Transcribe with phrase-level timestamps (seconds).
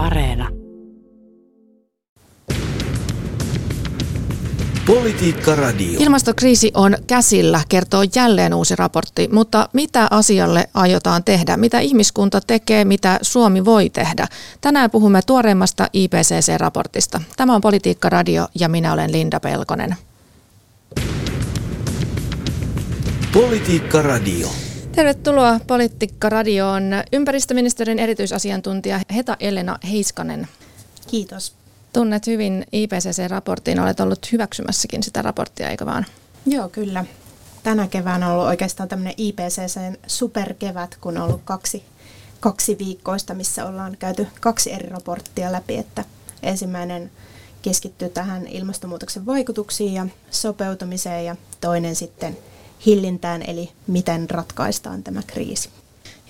[0.00, 0.48] Areena.
[4.86, 6.00] Politiikka Radio.
[6.00, 11.56] Ilmastokriisi on käsillä, kertoo jälleen uusi raportti, mutta mitä asialle aiotaan tehdä?
[11.56, 14.28] Mitä ihmiskunta tekee, mitä Suomi voi tehdä?
[14.60, 17.20] Tänään puhumme tuoreimmasta IPCC-raportista.
[17.36, 19.96] Tämä on Politiikka Radio ja minä olen Linda Pelkonen.
[23.32, 24.48] Politiikka Radio.
[24.94, 26.82] Tervetuloa Politiikka Radioon
[27.12, 30.48] ympäristöministeriön erityisasiantuntija Heta Elena Heiskanen.
[31.06, 31.54] Kiitos.
[31.92, 36.06] Tunnet hyvin IPCC-raporttiin, olet ollut hyväksymässäkin sitä raporttia, eikö vaan?
[36.46, 37.04] Joo, kyllä.
[37.62, 41.84] Tänä keväänä on ollut oikeastaan tämmöinen IPCCn superkevät, kun on ollut kaksi,
[42.40, 46.04] kaksi viikkoista, missä ollaan käyty kaksi eri raporttia läpi, että
[46.42, 47.10] ensimmäinen
[47.62, 52.36] keskittyy tähän ilmastonmuutoksen vaikutuksiin ja sopeutumiseen ja toinen sitten
[52.86, 55.68] hillintään, eli miten ratkaistaan tämä kriisi.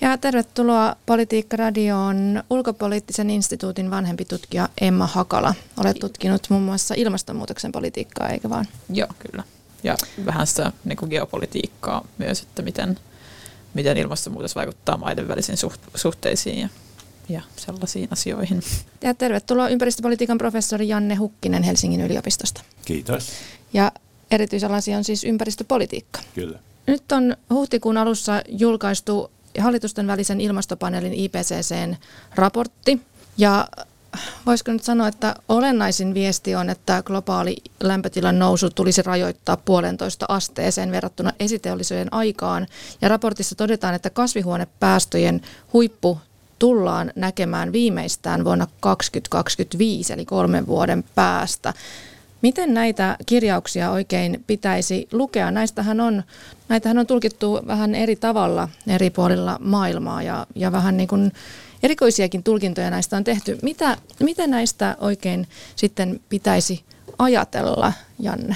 [0.01, 5.55] Ja tervetuloa Politiikka-radioon ulkopoliittisen instituutin vanhempi tutkija Emma Hakala.
[5.77, 8.65] Olet tutkinut muun muassa ilmastonmuutoksen politiikkaa, eikö vaan?
[8.89, 9.43] Joo, kyllä.
[9.83, 12.99] Ja vähän sitä niin kuin geopolitiikkaa myös, että miten,
[13.73, 16.69] miten ilmastonmuutos vaikuttaa maiden välisiin suht, suhteisiin ja,
[17.29, 18.63] ja sellaisiin asioihin.
[19.01, 22.61] Ja tervetuloa ympäristöpolitiikan professori Janne Hukkinen Helsingin yliopistosta.
[22.85, 23.29] Kiitos.
[23.73, 23.91] Ja
[24.31, 26.19] erityisalasi on siis ympäristöpolitiikka.
[26.35, 26.59] Kyllä.
[26.87, 31.95] Nyt on huhtikuun alussa julkaistu hallitusten välisen ilmastopaneelin IPCCn
[32.35, 33.01] raportti.
[33.37, 33.67] Ja
[34.45, 40.91] voisiko nyt sanoa, että olennaisin viesti on, että globaali lämpötilan nousu tulisi rajoittaa puolentoista asteeseen
[40.91, 42.67] verrattuna esiteollisuuden aikaan.
[43.01, 45.41] Ja raportissa todetaan, että kasvihuonepäästöjen
[45.73, 46.19] huippu
[46.59, 51.73] tullaan näkemään viimeistään vuonna 2025, eli kolmen vuoden päästä.
[52.41, 55.51] Miten näitä kirjauksia oikein pitäisi lukea?
[55.51, 56.23] Näistähän on,
[56.69, 61.31] näitähän on tulkittu vähän eri tavalla eri puolilla maailmaa ja, ja vähän niin kuin
[61.83, 63.57] erikoisiakin tulkintoja näistä on tehty.
[63.61, 66.83] Mitä, mitä näistä oikein sitten pitäisi
[67.19, 68.55] ajatella, Janne?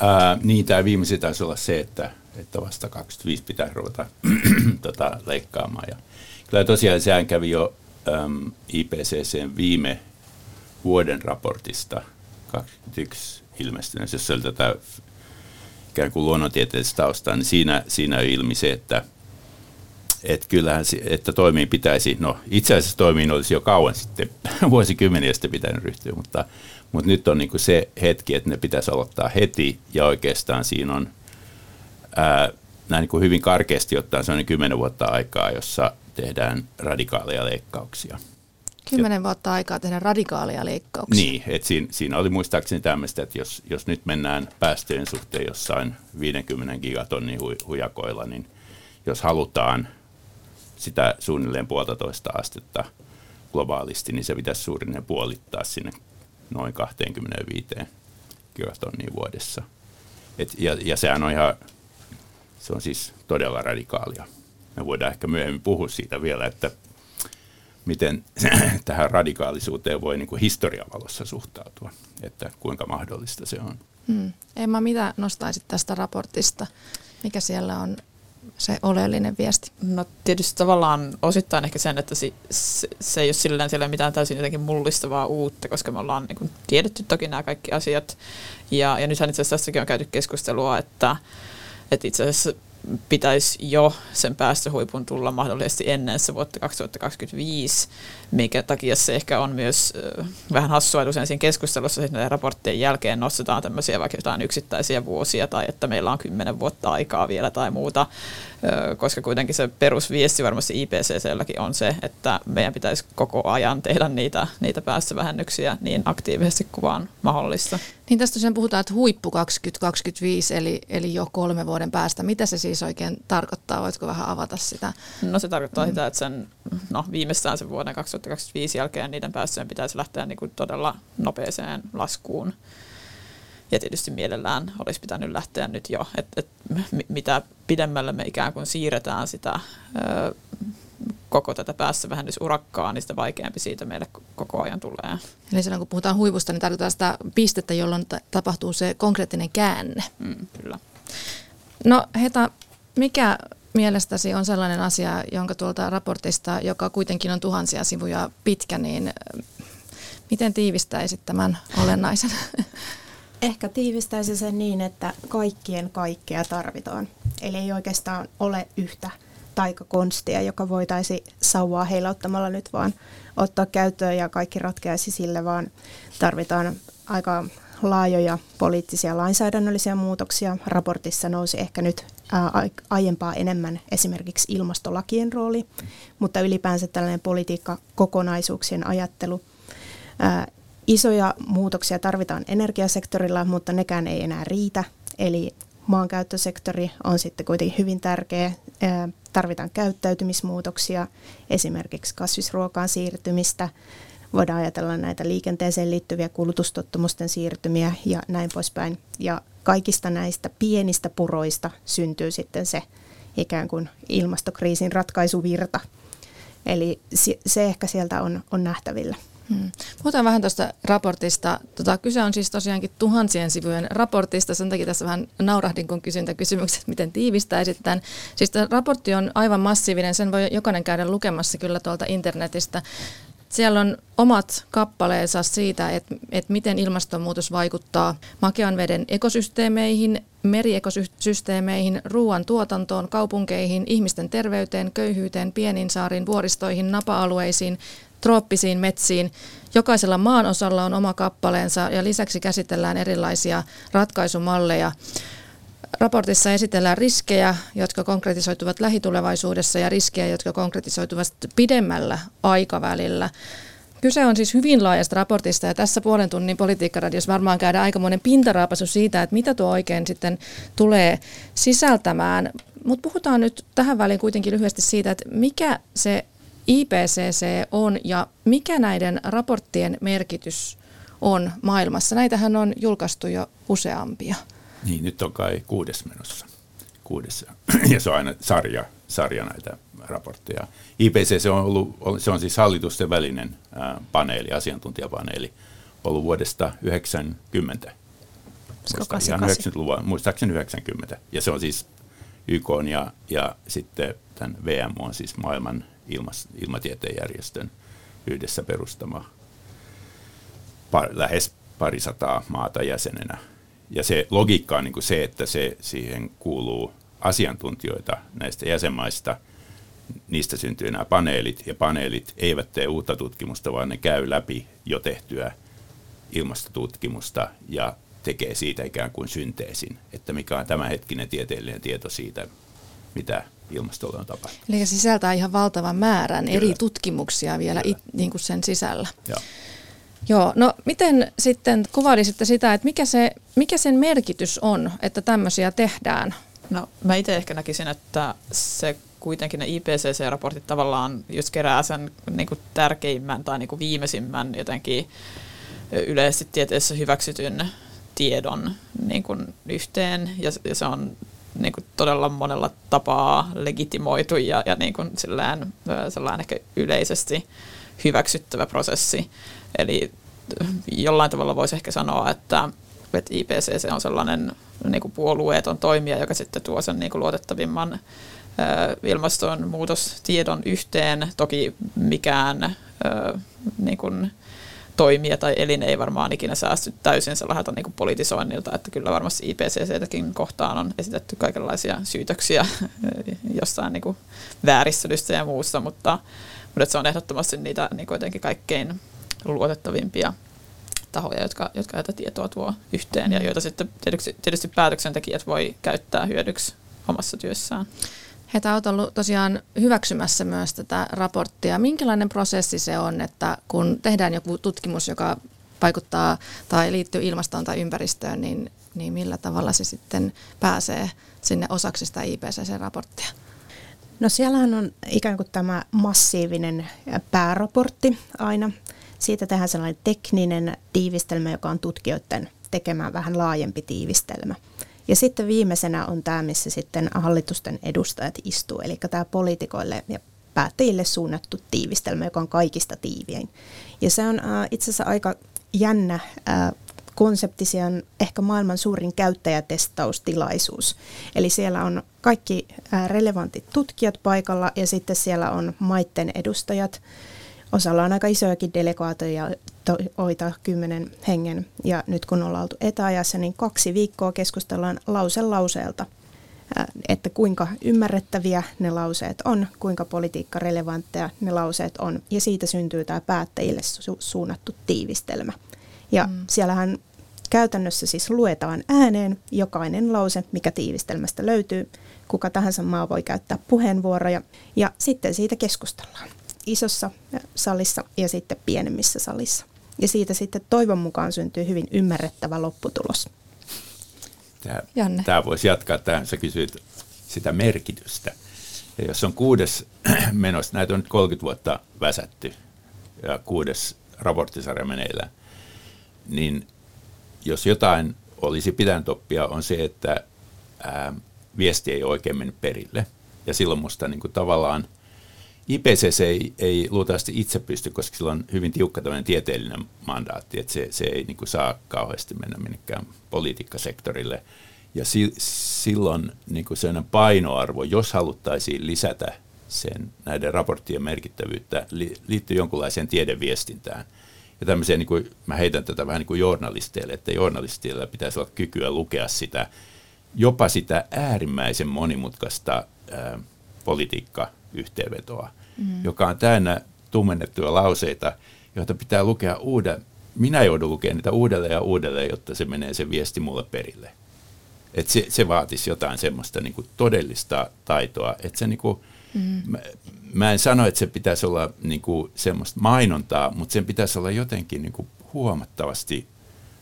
[0.00, 4.06] Ää, niin, tämä viimeisin taisi olla se, että, että vasta 25 pitää ruveta
[4.82, 5.88] tota, leikkaamaan.
[5.90, 5.96] Ja
[6.50, 7.74] kyllä tosiaan sehän kävi jo
[8.08, 10.00] äm, IPCCn viime
[10.84, 12.02] vuoden raportista–
[12.54, 14.74] 2021 ilmestynyt, jos oli tätä
[15.90, 19.04] ikään kuin luonnontieteellistä taustaa, niin siinä, siinä on ilmi se, että
[20.24, 24.30] että kyllähän, että toimiin pitäisi, no itse asiassa toimiin olisi jo kauan sitten,
[24.70, 26.44] vuosikymmeniä sitten pitänyt ryhtyä, mutta,
[26.92, 30.94] mutta nyt on niin kuin se hetki, että ne pitäisi aloittaa heti ja oikeastaan siinä
[30.94, 31.08] on
[32.16, 32.50] ää,
[32.88, 38.18] näin niin kuin hyvin karkeasti ottaen sellainen kymmenen vuotta aikaa, jossa tehdään radikaaleja leikkauksia.
[38.90, 41.24] Kymmenen vuotta aikaa tehdä radikaaleja leikkauksia.
[41.24, 45.94] Niin, että siinä, siinä oli muistaakseni tämmöistä, että jos, jos nyt mennään päästöjen suhteen jossain
[46.20, 48.46] 50 gigatonnin hu, hujakoilla, niin
[49.06, 49.88] jos halutaan
[50.76, 52.84] sitä suunnilleen puolitoista astetta
[53.52, 55.90] globaalisti, niin se pitäisi suunnilleen puolittaa sinne
[56.50, 57.66] noin 25
[58.56, 59.62] gigatonnia vuodessa.
[60.38, 61.54] Et, ja, ja sehän on ihan,
[62.60, 64.26] se on siis todella radikaalia.
[64.76, 66.70] Me voidaan ehkä myöhemmin puhua siitä vielä, että
[67.84, 68.24] miten
[68.84, 71.90] tähän radikaalisuuteen voi niin kuin historiavalossa suhtautua,
[72.22, 73.78] että kuinka mahdollista se on.
[74.08, 74.32] Hmm.
[74.56, 76.66] Emma, mitä nostaisit tästä raportista?
[77.22, 77.96] Mikä siellä on
[78.58, 79.72] se oleellinen viesti?
[79.82, 84.12] No tietysti tavallaan osittain ehkä sen, että se, se, se ei ole sillä siellä mitään
[84.12, 88.18] täysin jotenkin mullistavaa uutta, koska me ollaan niin kuin, tiedetty toki nämä kaikki asiat.
[88.70, 91.16] Ja, ja nythän itse asiassa tässäkin on käyty keskustelua, että,
[91.90, 92.52] että itse asiassa
[93.08, 97.88] pitäisi jo sen päästöhuipun tulla mahdollisesti ennen se vuotta 2025,
[98.30, 99.92] mikä takia se ehkä on myös
[100.52, 105.46] vähän hassua, että usein siinä keskustelussa että raporttien jälkeen nostetaan tämmöisiä vaikka jotain yksittäisiä vuosia
[105.46, 108.06] tai että meillä on kymmenen vuotta aikaa vielä tai muuta,
[108.96, 114.46] koska kuitenkin se perusviesti varmasti IPCClläkin on se, että meidän pitäisi koko ajan tehdä niitä,
[114.60, 117.78] niitä päästövähennyksiä niin aktiivisesti kuin vaan mahdollista.
[118.10, 122.22] Niin tästä tosiaan puhutaan, että huippu 2025, eli, eli jo kolme vuoden päästä.
[122.22, 123.82] Mitä se siis oikein tarkoittaa?
[123.82, 124.92] Voitko vähän avata sitä?
[125.22, 125.90] No se tarkoittaa mm.
[125.90, 126.48] sitä, että sen,
[126.90, 132.52] no, viimeistään sen vuoden 2025 jälkeen niiden päästöjen pitäisi lähteä niin kuin todella nopeeseen laskuun.
[133.70, 136.48] Ja tietysti mielellään olisi pitänyt lähteä nyt jo, että et,
[137.08, 139.60] mitä pidemmälle me ikään kuin siirretään sitä
[139.96, 140.34] ö,
[141.34, 145.18] koko tätä päästövähennysurakkaa, niin sitä vaikeampi siitä meille koko ajan tulee.
[145.52, 150.04] Eli silloin kun puhutaan huivusta, niin tarkoittaa sitä pistettä, jolloin t- tapahtuu se konkreettinen käänne.
[150.18, 150.78] Mm, kyllä.
[151.84, 152.50] No Heta,
[152.96, 153.38] mikä
[153.72, 159.12] mielestäsi on sellainen asia, jonka tuolta raportista, joka kuitenkin on tuhansia sivuja pitkä, niin
[160.30, 162.30] miten tiivistäisit tämän olennaisen?
[163.42, 167.08] Ehkä tiivistäisi sen niin, että kaikkien kaikkea tarvitaan.
[167.42, 169.10] Eli ei oikeastaan ole yhtä
[169.54, 172.94] taikakonstia, joka voitaisi sauvaa heilauttamalla nyt vaan
[173.36, 175.66] ottaa käyttöön ja kaikki ratkeaisi sille, vaan
[176.18, 177.44] tarvitaan aika
[177.82, 180.56] laajoja poliittisia lainsäädännöllisiä muutoksia.
[180.66, 182.06] Raportissa nousi ehkä nyt
[182.90, 185.66] aiempaa enemmän esimerkiksi ilmastolakien rooli,
[186.18, 189.40] mutta ylipäänsä tällainen politiikka kokonaisuuksien ajattelu.
[190.86, 194.84] Isoja muutoksia tarvitaan energiasektorilla, mutta nekään ei enää riitä.
[195.18, 195.54] Eli
[195.86, 198.52] maankäyttösektori on sitten kuitenkin hyvin tärkeä.
[199.34, 201.06] Tarvitaan käyttäytymismuutoksia,
[201.50, 203.68] esimerkiksi kasvisruokaan siirtymistä.
[204.32, 208.98] Voidaan ajatella näitä liikenteeseen liittyviä kulutustottumusten siirtymiä ja näin poispäin.
[209.18, 212.82] Ja kaikista näistä pienistä puroista syntyy sitten se
[213.36, 215.80] ikään kuin ilmastokriisin ratkaisuvirta.
[216.66, 217.00] Eli
[217.46, 219.16] se ehkä sieltä on, on nähtävillä.
[219.50, 219.72] Hmm.
[220.02, 221.60] Puhutaan vähän tuosta raportista.
[221.74, 224.54] Tota, kyse on siis tosiaankin tuhansien sivujen raportista.
[224.54, 228.02] Sen takia tässä vähän naurahdin, kun kysyn kysymykset, miten tiivistäisit tämän.
[228.36, 230.14] Siis tämä raportti on aivan massiivinen.
[230.14, 232.82] Sen voi jokainen käydä lukemassa kyllä tuolta internetistä.
[233.48, 242.44] Siellä on omat kappaleensa siitä, että, että miten ilmastonmuutos vaikuttaa makean veden ekosysteemeihin, meriekosysteemeihin, ruoan
[242.44, 247.78] tuotantoon, kaupunkeihin, ihmisten terveyteen, köyhyyteen, pieniin saariin, vuoristoihin, napa-alueisiin,
[248.24, 249.32] trooppisiin metsiin.
[249.74, 253.62] Jokaisella maan osalla on oma kappaleensa ja lisäksi käsitellään erilaisia
[253.92, 254.92] ratkaisumalleja.
[256.00, 263.30] Raportissa esitellään riskejä, jotka konkretisoituvat lähitulevaisuudessa ja riskejä, jotka konkretisoituvat pidemmällä aikavälillä.
[264.00, 268.86] Kyse on siis hyvin laajasta raportista ja tässä puolen tunnin politiikkaradiossa varmaan käydään aikamoinen pintaraapasu
[268.86, 270.38] siitä, että mitä tuo oikein sitten
[270.76, 271.18] tulee
[271.54, 272.50] sisältämään.
[272.84, 276.24] Mutta puhutaan nyt tähän väliin kuitenkin lyhyesti siitä, että mikä se
[276.66, 280.78] IPCC on ja mikä näiden raporttien merkitys
[281.20, 282.14] on maailmassa.
[282.14, 284.34] Näitähän on julkaistu jo useampia.
[284.84, 286.46] Niin, nyt on kai kuudes menossa.
[287.04, 287.46] Kuudes.
[287.92, 290.66] Ja se on aina sarja, sarja näitä raportteja.
[290.98, 293.56] IPCC on, ollut, se on siis hallitusten välinen
[294.12, 295.52] paneeli, asiantuntijapaneeli,
[296.04, 297.92] ollut vuodesta 90.
[299.28, 301.18] Ihan 90-luvun, muistaakseni 90.
[301.32, 301.86] Ja se on siis
[302.48, 305.84] YK ja, ja sitten tämän VM on siis maailman
[306.60, 307.70] ilmatieteen järjestön
[308.26, 309.30] yhdessä perustama
[311.10, 313.38] lähes parisataa maata jäsenenä.
[313.90, 319.36] Ja se logiikka on niin kuin se, että se, siihen kuuluu asiantuntijoita näistä jäsenmaista,
[320.28, 325.00] niistä syntyy nämä paneelit, ja paneelit eivät tee uutta tutkimusta, vaan ne käy läpi jo
[325.00, 325.52] tehtyä
[326.32, 332.46] ilmastotutkimusta ja tekee siitä ikään kuin synteesin, että mikä on tämänhetkinen tieteellinen tieto siitä,
[333.14, 334.68] mitä ilmastolle on tapahtunut.
[334.68, 336.56] Eli sisältää ihan valtavan määrän Kyllä.
[336.56, 339.08] eri tutkimuksia vielä it, niin kuin sen sisällä.
[339.28, 339.38] Joo.
[340.28, 345.70] Joo, no miten sitten kuvailisitte sitä, että mikä, se, mikä sen merkitys on, että tämmöisiä
[345.72, 346.34] tehdään?
[346.70, 352.46] No mä itse ehkä näkisin, että se kuitenkin ne IPCC-raportit tavallaan just kerää sen niin
[352.46, 355.08] kuin tärkeimmän tai niin kuin viimeisimmän jotenkin
[356.06, 357.68] yleisesti tieteessä hyväksytyn
[358.14, 358.70] tiedon
[359.06, 361.16] niin kuin yhteen ja, ja se on
[361.58, 365.72] niin kuin todella monella tapaa legitimoitu ja, ja niin kuin sillään,
[366.08, 367.46] sellainen ehkä yleisesti
[368.04, 369.30] hyväksyttävä prosessi.
[369.78, 370.12] Eli
[370.92, 372.68] jollain tavalla voisi ehkä sanoa, että,
[373.14, 374.52] että IPCC on sellainen
[374.88, 377.98] niin kuin puolueeton toimija, joka sitten tuo sen niin kuin luotettavimman
[379.02, 381.32] ilmastonmuutostiedon yhteen.
[381.36, 382.76] Toki mikään
[383.78, 384.30] niin kuin,
[384.96, 389.50] toimija tai elin ei varmaan ikinä säästy täysin sellaiselta niin kuin politisoinnilta, että kyllä varmasti
[389.50, 392.66] IPCCtäkin kohtaan on esitetty kaikenlaisia syytöksiä
[393.60, 394.16] jostain niin kuin
[394.66, 396.18] vääristelystä ja muusta, mutta,
[396.74, 399.00] mutta se on ehdottomasti niitä niin kuin kaikkein
[399.44, 400.32] luotettavimpia
[401.12, 406.26] tahoja, jotka, jotka tätä tietoa tuo yhteen ja joita sitten tietysti, tietysti päätöksentekijät voi käyttää
[406.26, 406.74] hyödyksi
[407.08, 407.86] omassa työssään.
[408.54, 411.78] Heitä olet ollut tosiaan hyväksymässä myös tätä raporttia.
[411.78, 415.36] Minkälainen prosessi se on, että kun tehdään joku tutkimus, joka
[415.82, 422.06] vaikuttaa tai liittyy ilmastoon tai ympäristöön, niin, niin millä tavalla se sitten pääsee sinne osaksi
[422.06, 423.32] sitä IPCC-raporttia?
[424.20, 426.88] No siellähän on ikään kuin tämä massiivinen
[427.30, 428.70] pääraportti aina.
[429.18, 434.54] Siitä tehdään sellainen tekninen tiivistelmä, joka on tutkijoiden tekemään vähän laajempi tiivistelmä.
[435.08, 440.18] Ja sitten viimeisenä on tämä, missä sitten hallitusten edustajat istuu, eli tämä poliitikoille ja
[440.54, 443.48] päättäjille suunnattu tiivistelmä, joka on kaikista tiiviein.
[444.00, 445.34] Ja se on äh, itse asiassa aika
[445.72, 446.72] jännä äh,
[447.14, 450.96] konsepti, se on ehkä maailman suurin käyttäjätestaustilaisuus.
[451.34, 457.02] Eli siellä on kaikki äh, relevantit tutkijat paikalla ja sitten siellä on maitten edustajat,
[457.74, 459.50] Osalla on aika isojakin delegaatoja,
[460.18, 461.66] oita kymmenen hengen.
[461.84, 466.06] Ja nyt kun ollaan oltu etäajassa, niin kaksi viikkoa keskustellaan lause lauseelta
[467.08, 473.20] että kuinka ymmärrettäviä ne lauseet on, kuinka politiikkarelevantteja ne lauseet on, ja siitä syntyy tämä
[473.20, 475.52] päättäjille su- suunnattu tiivistelmä.
[476.12, 476.44] Ja mm.
[476.50, 476.98] siellähän
[477.50, 481.90] käytännössä siis luetaan ääneen jokainen lause, mikä tiivistelmästä löytyy.
[482.28, 484.42] Kuka tahansa maa voi käyttää puheenvuoroja,
[484.76, 486.28] ja sitten siitä keskustellaan
[486.66, 487.10] isossa
[487.54, 489.66] salissa ja sitten pienemmissä salissa.
[489.98, 493.28] Ja siitä sitten toivon mukaan syntyy hyvin ymmärrettävä lopputulos.
[494.60, 495.22] Tämä, Janne.
[495.24, 496.26] tämä voisi jatkaa tähän.
[496.26, 496.76] Sä kysyit
[497.28, 498.32] sitä merkitystä.
[498.98, 499.86] Ja jos on kuudes
[500.32, 502.52] menossa, näitä on nyt 30 vuotta väsätty
[503.22, 505.30] ja kuudes raporttisarja meneillään,
[506.26, 506.66] niin
[507.44, 510.24] jos jotain olisi pitänyt oppia, on se, että
[510.82, 511.12] ää,
[511.58, 513.06] viesti ei oikein mennyt perille.
[513.46, 514.88] Ja silloin musta niin kuin tavallaan
[515.68, 520.88] IPCC ei, ei luultavasti itse pysty, koska sillä on hyvin tiukka tieteellinen mandaatti, että se,
[520.90, 524.42] se ei niin kuin saa kauheasti mennä minnekään politiikkasektorille.
[524.94, 526.78] Ja si, silloin niin kuin
[527.10, 529.34] painoarvo, jos haluttaisiin lisätä
[529.68, 534.04] sen näiden raporttien merkittävyyttä, li, liittyy jonkunlaiseen tiedeviestintään.
[534.60, 538.50] Ja tämmöiseen, niin kuin, mä heitän tätä vähän niin kuin journalisteille, että journalisteilla pitäisi olla
[538.54, 539.66] kykyä lukea sitä,
[540.34, 543.38] jopa sitä äärimmäisen monimutkaista ää,
[543.84, 546.04] politiikkaa yhteenvetoa, mm.
[546.04, 548.32] joka on täynnä tummennettuja lauseita,
[548.76, 550.02] joita pitää lukea uuden.
[550.36, 554.10] Minä joudun lukemaan niitä uudelleen ja uudelleen, jotta se menee se viesti mulle perille.
[554.94, 558.98] Et se, se vaatisi jotain semmoista niin kuin todellista taitoa, että se niin kuin,
[559.34, 559.62] mm.
[559.66, 559.78] mä,
[560.32, 564.30] mä en sano, että se pitäisi olla niin kuin semmoista mainontaa, mutta sen pitäisi olla
[564.30, 566.26] jotenkin niin kuin huomattavasti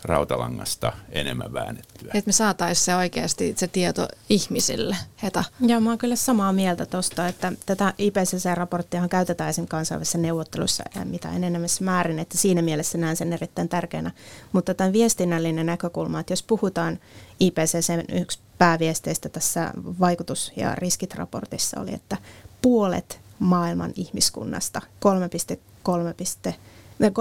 [0.05, 2.11] rautalangasta enemmän väännettyä.
[2.15, 5.45] Että me saataisiin se oikeasti se tieto ihmisille, Heta.
[5.61, 11.31] Joo, mä oon kyllä samaa mieltä tuosta, että tätä IPCC-raporttia käytetään esimerkiksi kansainvälisissä neuvottelussa mitä
[11.31, 14.11] enemmässä määrin, että siinä mielessä näen sen erittäin tärkeänä.
[14.53, 16.99] Mutta tämän viestinnällinen näkökulma, että jos puhutaan
[17.41, 22.17] IPCCn yksi pääviesteistä tässä vaikutus- ja riskit-raportissa oli, että
[22.63, 26.55] puolet maailman ihmiskunnasta 3,3
[27.09, 27.15] 3,3-3,6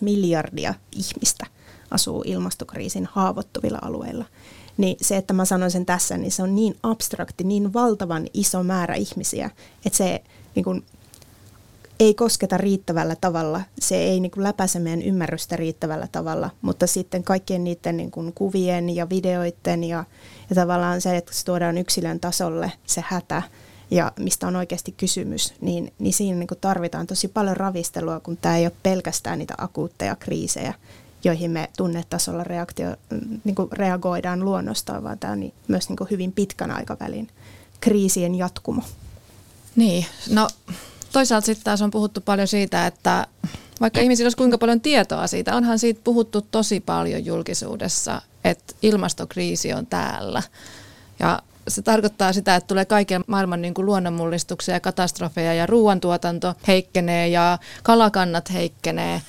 [0.00, 1.46] miljardia ihmistä
[1.90, 4.24] asuu ilmastokriisin haavoittuvilla alueilla.
[4.76, 8.62] Niin se, että mä sanon sen tässä, niin se on niin abstrakti, niin valtavan iso
[8.62, 9.50] määrä ihmisiä,
[9.86, 10.22] että se
[10.54, 10.82] niin kun,
[12.00, 17.24] ei kosketa riittävällä tavalla, se ei niin kuin läpäise meidän ymmärrystä riittävällä tavalla, mutta sitten
[17.24, 20.04] kaikkien niiden niin kuin kuvien ja videoiden ja,
[20.50, 23.42] ja tavallaan se, että se tuodaan yksilön tasolle se hätä,
[23.90, 28.36] ja mistä on oikeasti kysymys, niin, niin siinä niin kuin tarvitaan tosi paljon ravistelua, kun
[28.36, 30.74] tämä ei ole pelkästään niitä akuutteja kriisejä,
[31.24, 32.96] joihin me tunnetasolla reaktio,
[33.44, 37.28] niin kuin reagoidaan luonnostaan, vaan tämä on niin, myös niin kuin hyvin pitkän aikavälin
[37.80, 38.82] kriisien jatkumo.
[39.76, 40.48] Niin, no
[41.12, 43.26] toisaalta sitten taas on puhuttu paljon siitä, että
[43.80, 49.72] vaikka ihmisillä olisi kuinka paljon tietoa siitä, onhan siitä puhuttu tosi paljon julkisuudessa, että ilmastokriisi
[49.72, 50.42] on täällä.
[51.18, 56.54] Ja se tarkoittaa sitä, että tulee kaiken maailman niin kuin luonnonmullistuksia ja katastrofeja ja ruoantuotanto
[56.66, 59.22] heikkenee ja kalakannat heikkenee.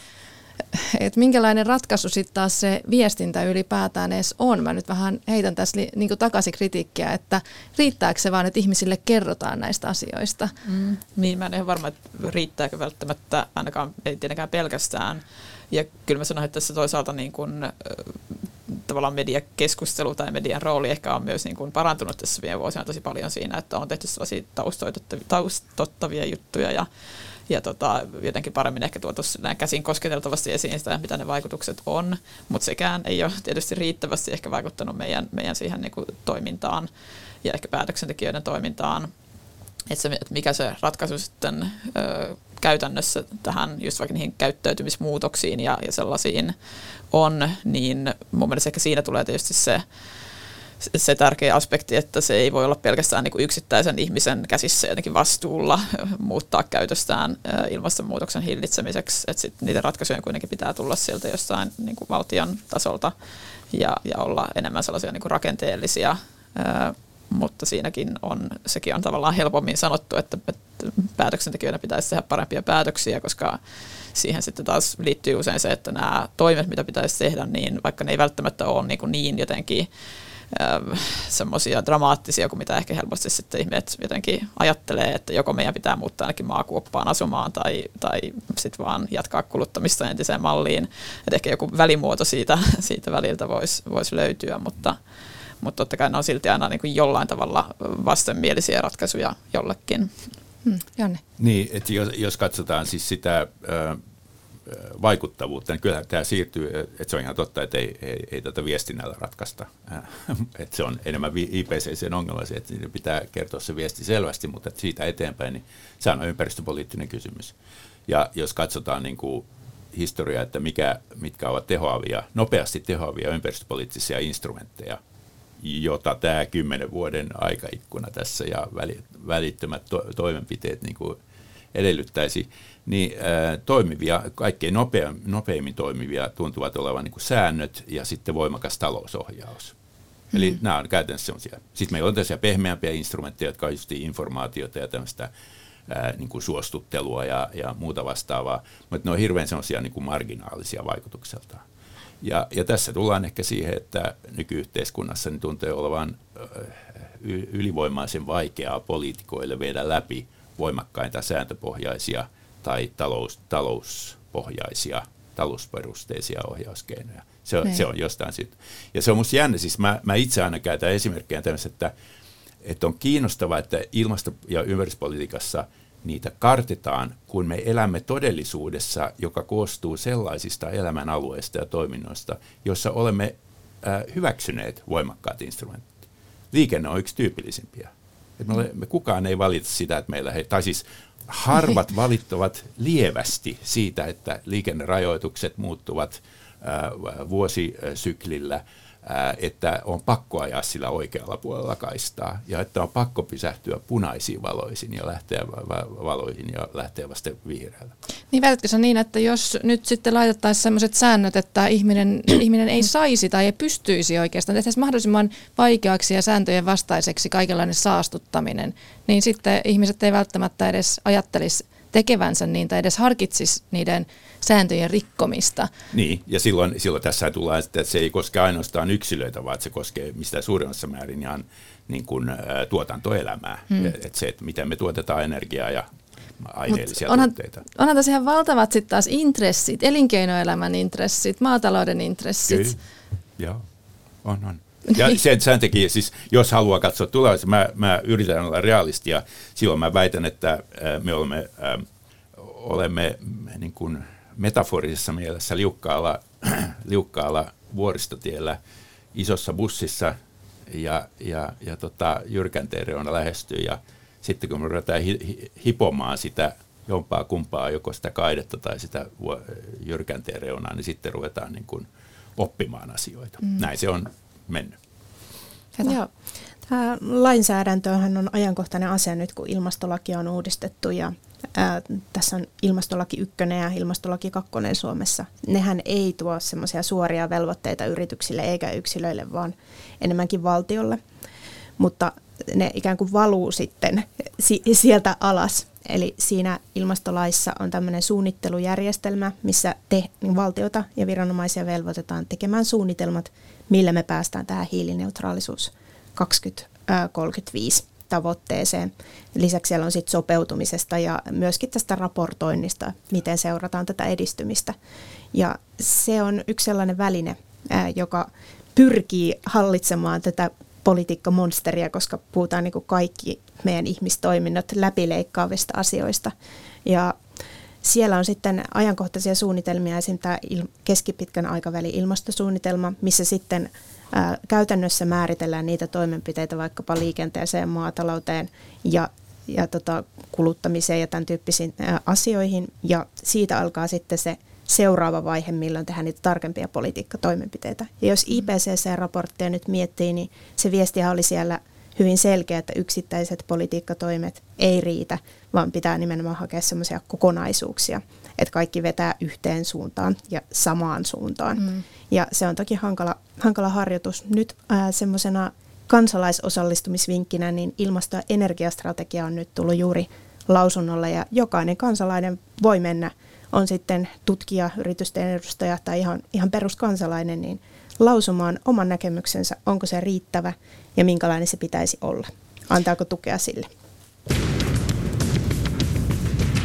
[0.99, 4.63] Et minkälainen ratkaisu sitten taas se viestintä ylipäätään edes on?
[4.63, 7.41] Mä nyt vähän heitän tässä li, niin takaisin kritiikkiä, että
[7.77, 10.49] riittääkö se vaan, että ihmisille kerrotaan näistä asioista?
[10.67, 10.97] Mm.
[11.15, 15.21] Niin, mä en ole varma, että riittääkö välttämättä, ainakaan ei tietenkään pelkästään.
[15.71, 17.73] Ja kyllä mä sanoin, että tässä toisaalta niin kun,
[18.87, 23.01] tavallaan mediakeskustelu tai median rooli ehkä on myös niin kuin parantunut tässä viime vuosina tosi
[23.01, 24.43] paljon siinä, että on tehty sellaisia
[25.27, 26.85] taustottavia juttuja ja,
[27.49, 29.21] ja tota, jotenkin paremmin ehkä tuotu
[29.57, 32.17] käsin kosketeltavasti esiin sitä, mitä ne vaikutukset on,
[32.49, 36.89] mutta sekään ei ole tietysti riittävästi ehkä vaikuttanut meidän, meidän siihen niin kuin toimintaan
[37.43, 39.07] ja ehkä päätöksentekijöiden toimintaan.
[39.89, 45.77] Että, se, että mikä se ratkaisu sitten ö, käytännössä tähän just vaikka niihin käyttäytymismuutoksiin ja,
[45.85, 46.53] ja sellaisiin
[47.13, 49.81] on, niin mun mielestä ehkä siinä tulee tietysti se,
[50.97, 55.13] se tärkeä aspekti, että se ei voi olla pelkästään niin kuin yksittäisen ihmisen käsissä jotenkin
[55.13, 55.79] vastuulla
[56.19, 57.37] muuttaa käytöstään
[57.69, 63.11] ilmastonmuutoksen hillitsemiseksi, että sit niiden ratkaisujen kuitenkin pitää tulla sieltä jostain niin kuin valtion tasolta
[63.73, 66.15] ja, ja olla enemmän sellaisia niin kuin rakenteellisia
[67.29, 70.85] mutta siinäkin on, sekin on tavallaan helpommin sanottu, että, että
[71.17, 73.59] päätöksentekijöiden pitäisi tehdä parempia päätöksiä, koska
[74.13, 78.11] siihen sitten taas liittyy usein se, että nämä toimet, mitä pitäisi tehdä, niin vaikka ne
[78.11, 79.87] ei välttämättä ole niin, kuin niin jotenkin
[81.29, 86.25] semmoisia dramaattisia kuin mitä ehkä helposti sitten ihmiset jotenkin ajattelee, että joko meidän pitää muuttaa
[86.25, 88.19] ainakin maakuoppaan asumaan tai, tai
[88.57, 90.83] sitten vaan jatkaa kuluttamista entiseen malliin.
[90.83, 94.95] Että ehkä joku välimuoto siitä, siitä väliltä voisi vois löytyä, mutta,
[95.61, 100.11] mutta totta kai ne on silti aina niin kuin jollain tavalla vastenmielisiä ratkaisuja jollekin.
[100.65, 101.19] Hmm, Janne.
[101.39, 103.47] Niin, että jos, jos katsotaan siis sitä
[105.01, 108.65] vaikuttavuutta, niin kyllähän tämä siirtyy, että se on ihan totta, että ei, ei, ei tätä
[108.65, 109.65] viestinnällä ratkaista.
[110.59, 114.81] että se on enemmän IPCCn ongelma se, että pitää kertoa se viesti selvästi, mutta että
[114.81, 115.65] siitä eteenpäin, niin
[115.99, 117.55] se on ympäristöpoliittinen kysymys.
[118.07, 119.45] Ja jos katsotaan niin kuin
[119.97, 124.97] historiaa, että mikä, mitkä ovat tehoavia, nopeasti tehoavia ympäristöpoliittisia instrumentteja,
[125.63, 128.67] jota tämä kymmenen vuoden aikaikkuna tässä ja
[129.27, 131.17] välittömät to- toimenpiteet niin kuin
[131.75, 132.49] edellyttäisi,
[132.85, 138.77] niin ää, toimivia, kaikkein nopea, nopeimmin toimivia tuntuvat olevan niin kuin säännöt ja sitten voimakas
[138.77, 139.75] talousohjaus.
[140.31, 140.37] Mm.
[140.37, 141.59] Eli nämä on käytännössä sellaisia.
[141.73, 145.29] Sitten meillä on tällaisia pehmeämpiä instrumentteja, jotka on just informaatiota ja tämmöistä
[145.89, 150.03] ää, niin kuin suostuttelua ja, ja muuta vastaavaa, mutta ne on hirveän sellaisia niin kuin
[150.03, 151.68] marginaalisia vaikutukseltaan.
[152.21, 156.17] Ja, ja tässä tullaan ehkä siihen, että nykyyhteiskunnassa niin tuntuu olevan
[157.51, 160.27] ylivoimaisen vaikeaa poliitikoille viedä läpi
[160.59, 162.27] voimakkaita sääntöpohjaisia
[162.63, 165.01] tai talous, talouspohjaisia,
[165.35, 167.21] talousperusteisia ohjauskeinoja.
[167.43, 168.57] Se on, se on jostain siitä.
[168.93, 171.93] Ja se on musta jännä, siis mä, mä itse aina käytän esimerkkejä tämmöistä, että,
[172.61, 175.65] että on kiinnostavaa, että ilmasto- ja ympäristöpolitiikassa–
[176.03, 183.35] niitä kartetaan, kun me elämme todellisuudessa, joka koostuu sellaisista elämänalueista ja toiminnoista, joissa olemme
[183.87, 186.09] äh, hyväksyneet voimakkaat instrumentit.
[186.51, 187.89] Liikenne on yksi tyypillisimpiä.
[188.39, 190.85] Et me, ole, me kukaan ei valita sitä, että meillä he, tai siis
[191.27, 196.23] harvat valittavat lievästi siitä, että liikennerajoitukset muuttuvat
[196.67, 198.63] äh, vuosisyklillä–
[199.37, 204.93] että on pakko ajaa sillä oikealla puolella kaistaa ja että on pakko pysähtyä punaisiin valoihin
[204.93, 205.41] ja lähteä
[206.03, 207.93] valoihin ja lähteä vasta vihreällä.
[208.31, 212.83] Niin väitätkö se niin, että jos nyt sitten laitettaisiin sellaiset säännöt, että ihminen, ihminen ei
[212.83, 218.73] saisi tai ei pystyisi oikeastaan, tehtäisiin mahdollisimman vaikeaksi ja sääntöjen vastaiseksi kaikenlainen saastuttaminen,
[219.07, 224.05] niin sitten ihmiset ei välttämättä edes ajattelisi tekevänsä niin tai edes harkitsisi niiden
[224.41, 225.67] sääntöjen rikkomista.
[225.93, 230.11] Niin, ja silloin, silloin tässä tullaan, että se ei koske ainoastaan yksilöitä, vaan se koskee
[230.11, 231.45] mistä suurimmassa määrin ihan
[231.87, 232.35] niin kuin, ä,
[232.69, 233.63] tuotantoelämää.
[233.69, 233.85] Hmm.
[233.85, 235.83] Että se, että miten me tuotetaan energiaa ja
[236.53, 237.61] aineellisia onhan, tuotteita.
[237.77, 242.57] Onhan tässä ihan valtavat sitten taas intressit, elinkeinoelämän intressit, maatalouden intressit.
[242.57, 242.79] Kyllä,
[243.39, 243.61] joo,
[244.25, 244.59] on, on.
[244.97, 249.23] Ja sen, sen takia, siis jos haluaa katsoa tulevaisuutta, mä, mä yritän olla realisti ja
[249.55, 250.63] silloin mä väitän, että
[251.03, 251.85] me olemme, äh,
[252.37, 253.19] olemme
[253.57, 254.03] niin kuin
[254.37, 256.19] metaforisessa mielessä liukkaalla,
[256.85, 258.57] liukkaalla vuoristotiellä
[259.15, 260.15] isossa bussissa
[260.73, 263.79] ja, ja, ja tota, jyrkänteen reuna lähestyy ja
[264.21, 266.55] sitten kun me ruvetaan hi, hi, hipomaan sitä
[266.87, 269.05] jompaa kumpaa, joko sitä kaidetta tai sitä
[269.85, 271.87] jyrkänteen reunaa, niin sitten ruvetaan niin kuin
[272.37, 273.39] oppimaan asioita.
[273.41, 273.57] Mm.
[273.59, 274.09] Näin se on
[274.49, 274.79] mennyt.
[275.93, 276.07] Joo.
[276.69, 281.13] Tämä lainsäädäntöhän on ajankohtainen asia nyt, kun ilmastolaki on uudistettu ja
[281.57, 281.81] ää,
[282.13, 285.25] tässä on ilmastolaki ykkönen ja ilmastolaki kakkonen Suomessa.
[285.47, 289.55] Nehän ei tuo semmoisia suoria velvoitteita yrityksille eikä yksilöille, vaan
[290.01, 290.99] enemmänkin valtiolle.
[291.77, 292.11] Mutta
[292.55, 294.03] ne ikään kuin valuu sitten
[294.39, 295.67] si- sieltä alas.
[295.89, 303.31] Eli siinä ilmastolaissa on tämmöinen suunnittelujärjestelmä, missä te, niin valtiota ja viranomaisia velvoitetaan tekemään suunnitelmat,
[303.69, 305.71] millä me päästään tähän hiilineutraalisuus
[306.13, 308.93] 2035 tavoitteeseen.
[309.35, 314.73] Lisäksi siellä on sit sopeutumisesta ja myöskin tästä raportoinnista, miten seurataan tätä edistymistä.
[315.33, 317.37] Ja se on yksi sellainen väline,
[317.95, 318.31] joka
[318.75, 320.49] pyrkii hallitsemaan tätä
[320.83, 326.31] politiikkamonsteria, koska puhutaan niin kuin kaikki meidän ihmistoiminnot läpileikkaavista asioista.
[326.85, 327.13] Ja
[327.81, 330.37] siellä on sitten ajankohtaisia suunnitelmia, esimerkiksi tämä
[330.83, 333.69] keskipitkän aikavälin ilmastosuunnitelma, missä sitten
[334.11, 338.49] ää, käytännössä määritellään niitä toimenpiteitä vaikkapa liikenteeseen, maatalouteen
[338.83, 339.09] ja,
[339.47, 342.67] ja tota, kuluttamiseen ja tämän tyyppisiin ää, asioihin.
[342.83, 347.85] Ja siitä alkaa sitten se seuraava vaihe, milloin tehdään niitä tarkempia politiikkatoimenpiteitä.
[348.01, 351.59] Ja jos IPCC-raporttia nyt miettii, niin se viestiä oli siellä
[351.99, 355.17] hyvin selkeä, että yksittäiset politiikkatoimet ei riitä,
[355.53, 358.01] vaan pitää nimenomaan hakea semmoisia kokonaisuuksia,
[358.37, 361.59] että kaikki vetää yhteen suuntaan ja samaan suuntaan.
[361.59, 361.83] Mm.
[362.11, 364.25] Ja se on toki hankala, hankala harjoitus.
[364.35, 364.55] Nyt
[364.91, 365.51] semmoisena
[365.87, 370.07] kansalaisosallistumisvinkkinä, niin ilmasto- ja energiastrategia on nyt tullut juuri
[370.47, 373.11] lausunnolle ja jokainen kansalainen voi mennä,
[373.51, 377.61] on sitten tutkija, yritysten edustaja tai ihan, ihan peruskansalainen, niin
[377.99, 380.53] lausumaan oman näkemyksensä, onko se riittävä
[380.97, 382.27] ja minkälainen se pitäisi olla.
[382.69, 383.67] Antaako tukea sille?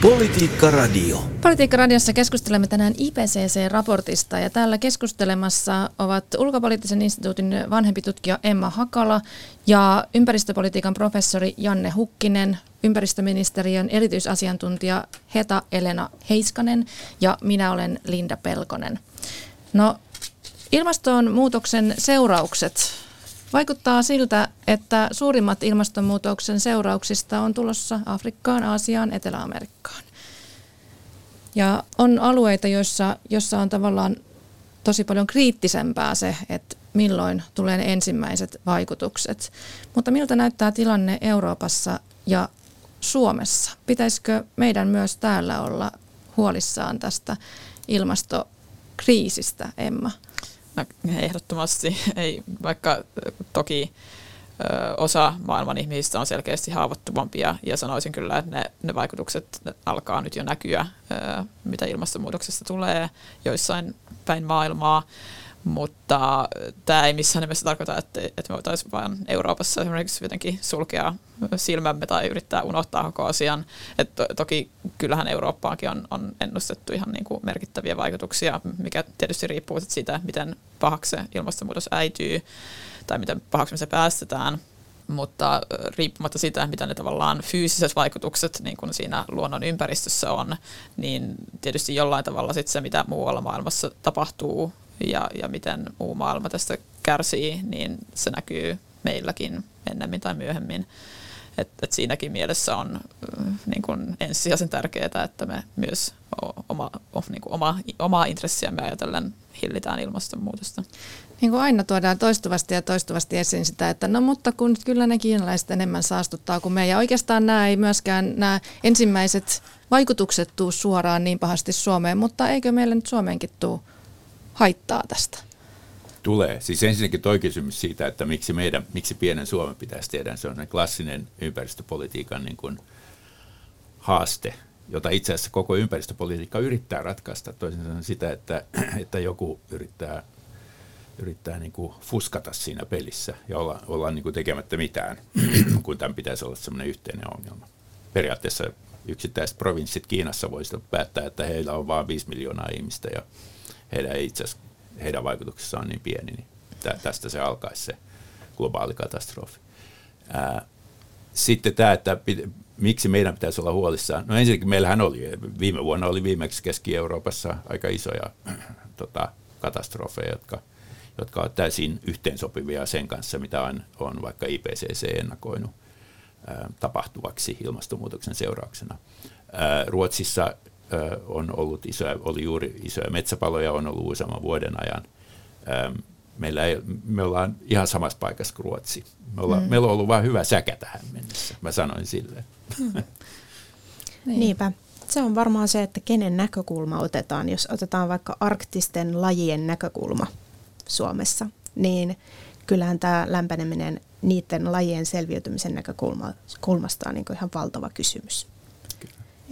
[0.04, 1.24] Politiikka Radio.
[1.40, 9.20] Politiikka Radiossa keskustelemme tänään IPCC-raportista ja täällä keskustelemassa ovat ulkopoliittisen instituutin vanhempi tutkija Emma Hakala
[9.66, 16.86] ja ympäristöpolitiikan professori Janne Hukkinen, ympäristöministeriön erityisasiantuntija Heta Elena Heiskanen
[17.20, 18.98] ja minä olen Linda Pelkonen.
[19.72, 19.96] No,
[20.74, 23.04] ilmastonmuutoksen seuraukset
[23.54, 30.02] Vaikuttaa siltä, että suurimmat ilmastonmuutoksen seurauksista on tulossa Afrikkaan, Aasiaan, Etelä-Amerikkaan.
[31.54, 34.16] Ja on alueita, joissa, joissa on tavallaan
[34.84, 39.52] tosi paljon kriittisempää se, että milloin tulee ne ensimmäiset vaikutukset.
[39.94, 42.48] Mutta miltä näyttää tilanne Euroopassa ja
[43.00, 43.70] Suomessa?
[43.86, 45.92] Pitäisikö meidän myös täällä olla
[46.36, 47.36] huolissaan tästä
[47.88, 50.10] ilmastokriisistä, Emma?
[50.76, 50.84] No,
[51.18, 53.04] ehdottomasti ei, vaikka
[53.52, 53.92] toki
[54.60, 60.20] ö, osa maailman ihmisistä on selkeästi haavoittuvampia ja sanoisin kyllä, että ne, ne vaikutukset alkaa
[60.20, 63.10] nyt jo näkyä, ö, mitä ilmastonmuutoksesta tulee
[63.44, 65.02] joissain päin maailmaa.
[65.64, 66.48] Mutta
[66.84, 71.14] tämä ei missään nimessä tarkoita, että, että me voitaisiin vain Euroopassa esimerkiksi jotenkin sulkea
[71.56, 73.66] silmämme tai yrittää unohtaa koko asian.
[73.98, 79.46] Et to, toki kyllähän Eurooppaankin on, on ennustettu ihan niin kuin merkittäviä vaikutuksia, mikä tietysti
[79.46, 82.42] riippuu siitä, miten pahaksi se ilmastonmuutos äityy
[83.06, 84.58] tai miten pahaksi me se päästetään
[85.06, 85.62] mutta
[85.98, 90.56] riippumatta siitä, mitä ne tavallaan fyysiset vaikutukset niin kuin siinä luonnon ympäristössä on,
[90.96, 94.72] niin tietysti jollain tavalla sit se, mitä muualla maailmassa tapahtuu
[95.06, 100.86] ja, ja miten muu maailma tästä kärsii, niin se näkyy meilläkin ennemmin tai myöhemmin.
[101.58, 103.00] Et, et siinäkin mielessä on
[103.66, 106.14] niin kuin ensisijaisen tärkeää, että me myös
[106.68, 106.90] oma,
[107.28, 110.82] niin kuin oma, omaa intressiämme ajatellen hillitään ilmastonmuutosta.
[111.40, 115.18] Niin kuin aina tuodaan toistuvasti ja toistuvasti esiin sitä, että no mutta kun kyllä ne
[115.18, 116.86] kiinalaiset enemmän saastuttaa kuin me.
[116.86, 122.72] Ja oikeastaan nämä ei myöskään nämä ensimmäiset vaikutukset tuu suoraan niin pahasti Suomeen, mutta eikö
[122.72, 123.82] meillä nyt Suomeenkin tuu
[124.54, 125.38] haittaa tästä?
[126.22, 126.60] Tulee.
[126.60, 130.36] Siis ensinnäkin toi kysymys siitä, että miksi, meidän, miksi pienen Suomen pitäisi tehdä.
[130.36, 132.78] Se on klassinen ympäristöpolitiikan niin kuin
[133.98, 134.54] haaste,
[134.88, 137.52] jota itse asiassa koko ympäristöpolitiikka yrittää ratkaista.
[137.52, 138.64] Toisin sanoen sitä, että,
[139.02, 140.22] että joku yrittää,
[141.18, 145.20] yrittää niin kuin fuskata siinä pelissä ja olla, olla niin kuin tekemättä mitään,
[145.82, 147.68] kun tämän pitäisi olla sellainen yhteinen ongelma.
[148.12, 148.64] Periaatteessa
[149.08, 153.22] yksittäiset provinssit Kiinassa voisivat päättää, että heillä on vain 5 miljoonaa ihmistä ja
[153.92, 154.44] heidän ei itse
[155.02, 156.46] heidän vaikutuksessaan on niin pieni, niin
[157.02, 157.96] tästä se alkaisi se
[158.56, 159.60] globaali katastrofi.
[160.28, 160.66] Ää,
[161.32, 162.16] sitten tämä, että
[162.76, 164.24] miksi meidän pitäisi olla huolissaan.
[164.26, 168.30] No ensinnäkin meillähän oli, viime vuonna oli viimeksi Keski-Euroopassa aika isoja
[168.96, 170.62] tota, katastrofeja, jotka,
[171.18, 175.70] jotka ovat täysin yhteensopivia sen kanssa, mitä on, on vaikka IPCC ennakoinut
[176.46, 178.98] ää, tapahtuvaksi ilmastonmuutoksen seurauksena.
[179.52, 180.56] Ää, Ruotsissa
[181.26, 185.02] on ollut isoja, oli juuri isoja metsäpaloja, on ollut useamman vuoden ajan.
[186.38, 189.04] Meillä ei, me ollaan ihan samassa paikassa kuin Ruotsi.
[189.36, 189.66] Me olla, mm.
[189.66, 192.44] Meillä on ollut vain hyvä säkä tähän mennessä, mä sanoin sille.
[192.78, 192.92] Mm.
[194.26, 194.40] niin.
[194.40, 194.72] Niinpä.
[195.08, 197.48] Se on varmaan se, että kenen näkökulma otetaan.
[197.48, 200.26] Jos otetaan vaikka arktisten lajien näkökulma
[200.88, 202.16] Suomessa, niin
[202.66, 208.46] kyllähän tämä lämpeneminen niiden lajien selviytymisen näkökulmasta on niin ihan valtava kysymys.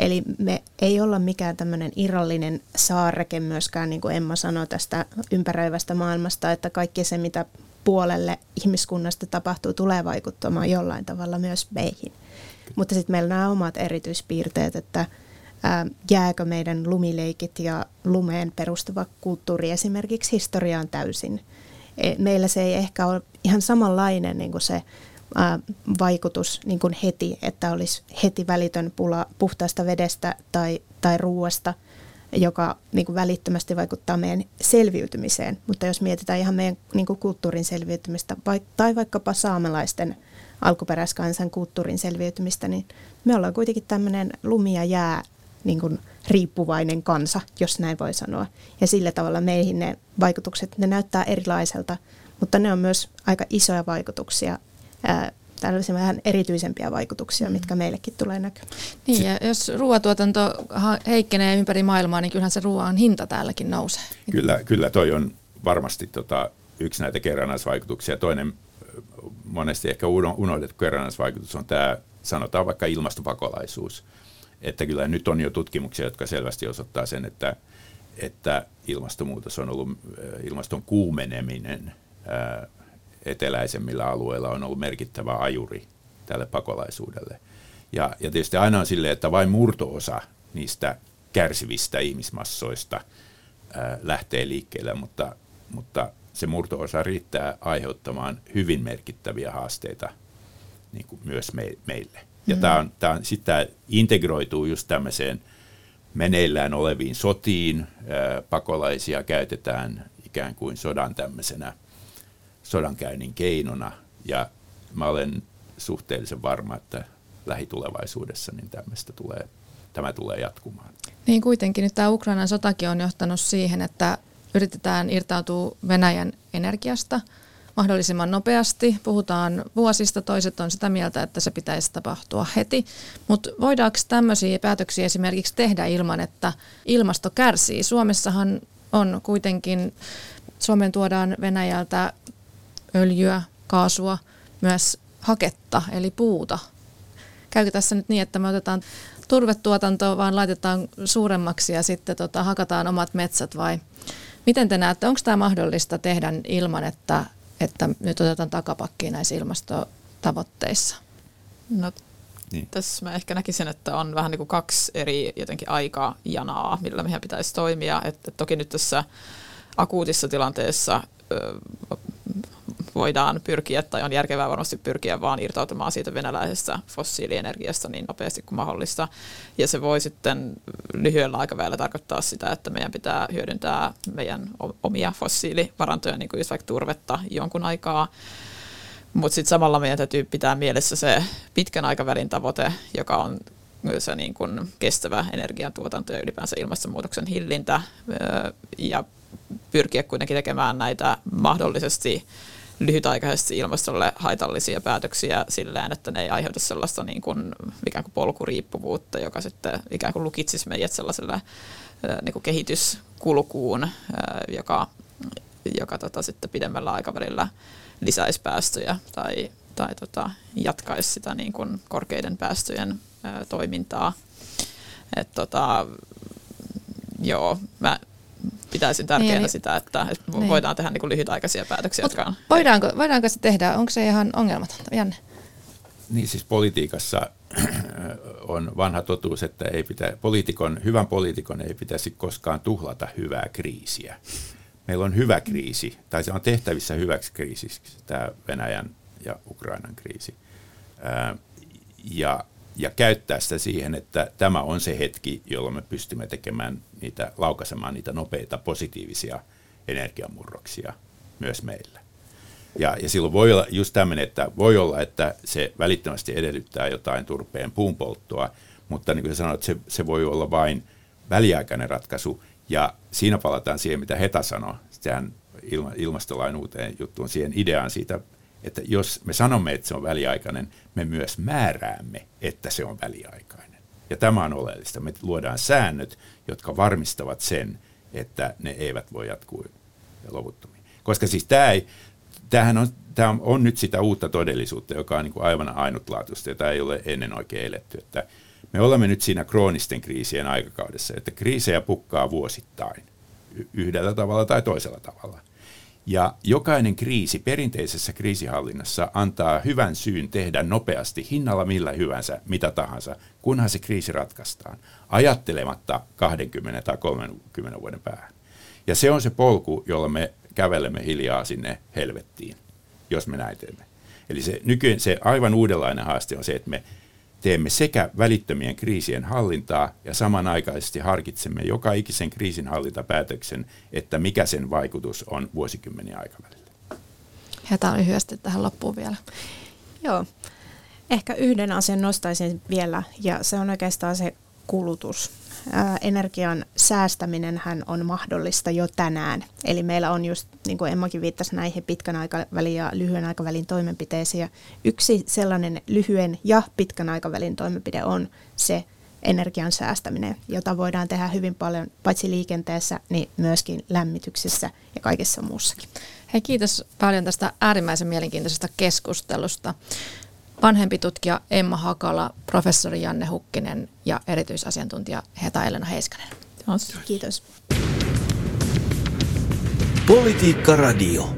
[0.02, 5.94] Eli me ei olla mikään tämmöinen irrallinen saareke myöskään, niin kuin Emma sanoi tästä ympäröivästä
[5.94, 7.44] maailmasta, että kaikki se, mitä
[7.84, 12.12] puolelle ihmiskunnasta tapahtuu, tulee vaikuttamaan jollain tavalla myös meihin.
[12.76, 15.06] Mutta sitten meillä on nämä omat erityispiirteet, että
[15.62, 21.40] ää, jääkö meidän lumileikit ja lumeen perustuva kulttuuri esimerkiksi historiaan täysin.
[21.98, 24.82] E, meillä se ei ehkä ole ihan samanlainen niin kuin se
[25.98, 31.74] vaikutus niin kuin heti, että olisi heti välitön pula puhtaasta vedestä tai, tai ruoasta,
[32.32, 35.58] joka niin kuin välittömästi vaikuttaa meidän selviytymiseen.
[35.66, 40.16] Mutta jos mietitään ihan meidän niin kuin kulttuurin selviytymistä vai, tai vaikkapa saamelaisten
[40.60, 42.88] alkuperäiskansan kulttuurin selviytymistä, niin
[43.24, 45.22] me ollaan kuitenkin tämmöinen lumi ja jää
[45.64, 48.46] niin kuin riippuvainen kansa, jos näin voi sanoa.
[48.80, 51.96] Ja sillä tavalla meihin ne vaikutukset, ne näyttää erilaiselta,
[52.40, 54.58] mutta ne on myös aika isoja vaikutuksia
[55.60, 57.52] tällaisia vähän erityisempiä vaikutuksia, mm.
[57.52, 58.76] mitkä meillekin tulee näkymään.
[59.06, 60.40] Niin, ja jos ruoatuotanto
[61.06, 64.02] heikkenee ympäri maailmaa, niin kyllähän se ruoan hinta täälläkin nousee.
[64.30, 65.32] Kyllä, kyllä toi on
[65.64, 68.16] varmasti tota, yksi näitä kerrannaisvaikutuksia.
[68.16, 68.52] Toinen
[69.44, 74.04] monesti ehkä unohdettu kerrannaisvaikutus on tämä, sanotaan vaikka ilmastopakolaisuus.
[74.62, 77.56] Että kyllä nyt on jo tutkimuksia, jotka selvästi osoittaa sen, että,
[78.16, 79.88] että ilmastonmuutos on ollut,
[80.44, 81.92] ilmaston kuumeneminen
[83.24, 85.86] eteläisemmillä alueilla on ollut merkittävä ajuri
[86.26, 87.40] tälle pakolaisuudelle.
[87.92, 90.20] Ja, ja tietysti aina on silleen, että vain murtoosa
[90.54, 90.96] niistä
[91.32, 93.00] kärsivistä ihmismassoista
[93.74, 95.36] ää, lähtee liikkeelle, mutta,
[95.70, 100.08] mutta se murtoosa riittää aiheuttamaan hyvin merkittäviä haasteita
[100.92, 102.20] niin kuin myös me, meille.
[102.46, 102.60] Ja mm.
[102.60, 105.40] tämä on, tämä on, sitä integroituu just tämmöiseen
[106.14, 107.86] meneillään oleviin sotiin.
[108.08, 111.72] Ää, pakolaisia käytetään ikään kuin sodan tämmöisenä
[112.62, 113.92] sodankäynnin keinona.
[114.24, 114.50] Ja
[114.94, 115.42] mä olen
[115.78, 117.04] suhteellisen varma, että
[117.46, 119.48] lähitulevaisuudessa niin tämmöistä tulee,
[119.92, 120.90] tämä tulee jatkumaan.
[121.26, 124.18] Niin kuitenkin nyt tämä Ukrainan sotakin on johtanut siihen, että
[124.54, 127.20] yritetään irtautua Venäjän energiasta
[127.76, 128.96] mahdollisimman nopeasti.
[129.02, 132.84] Puhutaan vuosista, toiset on sitä mieltä, että se pitäisi tapahtua heti.
[133.28, 136.52] Mutta voidaanko tämmöisiä päätöksiä esimerkiksi tehdä ilman, että
[136.84, 137.82] ilmasto kärsii?
[137.82, 138.60] Suomessahan
[138.92, 139.94] on kuitenkin,
[140.58, 142.12] Suomeen tuodaan Venäjältä
[142.94, 144.18] öljyä, kaasua,
[144.60, 146.58] myös haketta eli puuta.
[147.50, 148.82] Käykö tässä nyt niin, että me otetaan
[149.28, 153.78] turvetuotantoa, vaan laitetaan suuremmaksi ja sitten tota, hakataan omat metsät vai
[154.46, 157.24] miten te näette, onko tämä mahdollista tehdä ilman, että,
[157.60, 160.96] että nyt otetaan takapakkiin näissä ilmastotavoitteissa?
[161.70, 161.92] No
[162.52, 162.68] niin.
[162.70, 167.20] Tässä mä ehkä näkisin, että on vähän niin kuin kaksi eri jotenkin aikajanaa, millä meidän
[167.20, 168.02] pitäisi toimia.
[168.04, 169.04] Että toki nyt tässä
[169.76, 171.02] akuutissa tilanteessa
[172.94, 178.56] voidaan pyrkiä, tai on järkevää varmasti pyrkiä vaan irtautumaan siitä venäläisestä fossiilienergiasta niin nopeasti kuin
[178.56, 179.08] mahdollista.
[179.58, 180.52] Ja se voi sitten
[180.94, 184.48] lyhyellä aikavälillä tarkoittaa sitä, että meidän pitää hyödyntää meidän
[184.82, 188.08] omia fossiilivarantoja, niin kuin just vaikka turvetta jonkun aikaa.
[189.14, 191.24] Mutta sitten samalla meidän täytyy pitää mielessä se
[191.54, 193.38] pitkän aikavälin tavoite, joka on
[193.98, 197.82] se niin kuin kestävä energiantuotanto ja ylipäänsä ilmastonmuutoksen hillintä
[198.78, 199.04] ja
[199.70, 202.24] pyrkiä kuitenkin tekemään näitä mahdollisesti
[202.86, 207.52] lyhytaikaisesti ilmastolle haitallisia päätöksiä silleen, että ne ei aiheuta sellaista niin kuin,
[207.86, 211.42] ikään kuin polkuriippuvuutta, joka sitten ikään kuin lukitsisi meidät sellaiselle
[212.22, 213.88] niin kuin kehityskulkuun,
[214.48, 214.86] joka,
[215.78, 217.48] joka tota, sitten pidemmällä aikavälillä
[218.00, 223.00] lisäisi päästöjä tai, tai tota, jatkaisi sitä niin kuin korkeiden päästöjen
[223.48, 224.12] toimintaa.
[225.16, 225.86] Et, tota,
[227.22, 227.98] joo, mä
[228.72, 230.48] pitäisin tärkeänä niin, sitä, että, että niin.
[230.48, 232.04] voidaan tehdä niin lyhytaikaisia päätöksiä.
[232.04, 233.76] jotka on, voidaanko, voidaanko se tehdä?
[233.76, 234.94] Onko se ihan ongelmatonta?
[234.94, 235.16] Janne?
[236.10, 237.30] Niin siis politiikassa
[238.48, 244.16] on vanha totuus, että ei pitä, poliitikon, hyvän poliitikon ei pitäisi koskaan tuhlata hyvää kriisiä.
[244.88, 248.90] Meillä on hyvä kriisi, tai se on tehtävissä hyväksi kriisiksi, tämä Venäjän
[249.24, 250.34] ja Ukrainan kriisi.
[252.04, 252.44] Ja
[252.76, 257.94] ja käyttää sitä siihen, että tämä on se hetki, jolloin me pystymme tekemään niitä, laukaisemaan
[257.94, 259.40] niitä nopeita positiivisia
[259.88, 260.92] energiamurroksia
[261.38, 262.00] myös meillä.
[262.78, 267.24] Ja, ja silloin voi olla just tämmöinen, että voi olla, että se välittömästi edellyttää jotain
[267.24, 268.50] turpeen puunpolttoa,
[268.88, 270.82] mutta niin kuin sanoit, se, se voi olla vain
[271.30, 272.42] väliaikainen ratkaisu.
[272.68, 275.32] Ja siinä palataan siihen, mitä Heta sanoi, sehän
[275.62, 278.20] ilma, ilmastolain uuteen juttuun, siihen ideaan siitä
[278.62, 283.82] että jos me sanomme, että se on väliaikainen, me myös määräämme, että se on väliaikainen.
[284.10, 285.00] Ja tämä on oleellista.
[285.00, 287.78] Me luodaan säännöt, jotka varmistavat sen,
[288.12, 289.64] että ne eivät voi jatkuu
[290.30, 290.84] loputtomiin.
[291.02, 291.86] Koska siis tämä ei,
[292.50, 296.70] tämähän on, tämä on nyt sitä uutta todellisuutta, joka on niin kuin aivan ainutlaatuista, jota
[296.70, 297.98] ei ole ennen oikein eletty.
[297.98, 298.26] Että
[298.72, 303.04] me olemme nyt siinä kroonisten kriisien aikakaudessa, että kriisejä pukkaa vuosittain
[303.74, 305.40] yhdellä tavalla tai toisella tavalla–
[306.06, 313.16] ja jokainen kriisi perinteisessä kriisihallinnassa antaa hyvän syyn tehdä nopeasti hinnalla millä hyvänsä, mitä tahansa,
[313.42, 318.32] kunhan se kriisi ratkaistaan, ajattelematta 20 tai 30 vuoden päähän.
[318.86, 322.56] Ja se on se polku, jolla me kävelemme hiljaa sinne helvettiin,
[323.10, 323.84] jos me näin teemme.
[324.30, 326.82] Eli se, nykyään se aivan uudenlainen haaste on se, että me
[327.42, 335.24] teemme sekä välittömien kriisien hallintaa ja samanaikaisesti harkitsemme joka ikisen kriisinhallintapäätöksen, että mikä sen vaikutus
[335.30, 336.62] on vuosikymmeniä aikavälillä.
[337.70, 339.16] Hetä lyhyesti tähän loppuun vielä.
[340.02, 340.24] Joo.
[341.10, 344.34] Ehkä yhden asian nostaisin vielä, ja se on oikeastaan se
[344.66, 345.30] kulutus
[346.00, 349.44] energian säästäminen hän on mahdollista jo tänään.
[349.64, 354.50] Eli meillä on just, niin kuin Emmakin viittasi näihin pitkän aikavälin ja lyhyen aikavälin toimenpiteisiin.
[354.84, 358.84] Yksi sellainen lyhyen ja pitkän aikavälin toimenpide on se
[359.22, 365.88] energian säästäminen, jota voidaan tehdä hyvin paljon paitsi liikenteessä, niin myöskin lämmityksessä ja kaikessa muussakin.
[366.32, 369.74] Hei, kiitos paljon tästä äärimmäisen mielenkiintoisesta keskustelusta
[370.62, 376.28] vanhempi tutkija Emma Hakala, professori Janne Hukkinen ja erityisasiantuntija Heta Elena Heiskanen.
[377.06, 377.42] Kiitos.
[380.06, 381.36] Politiikka Radio.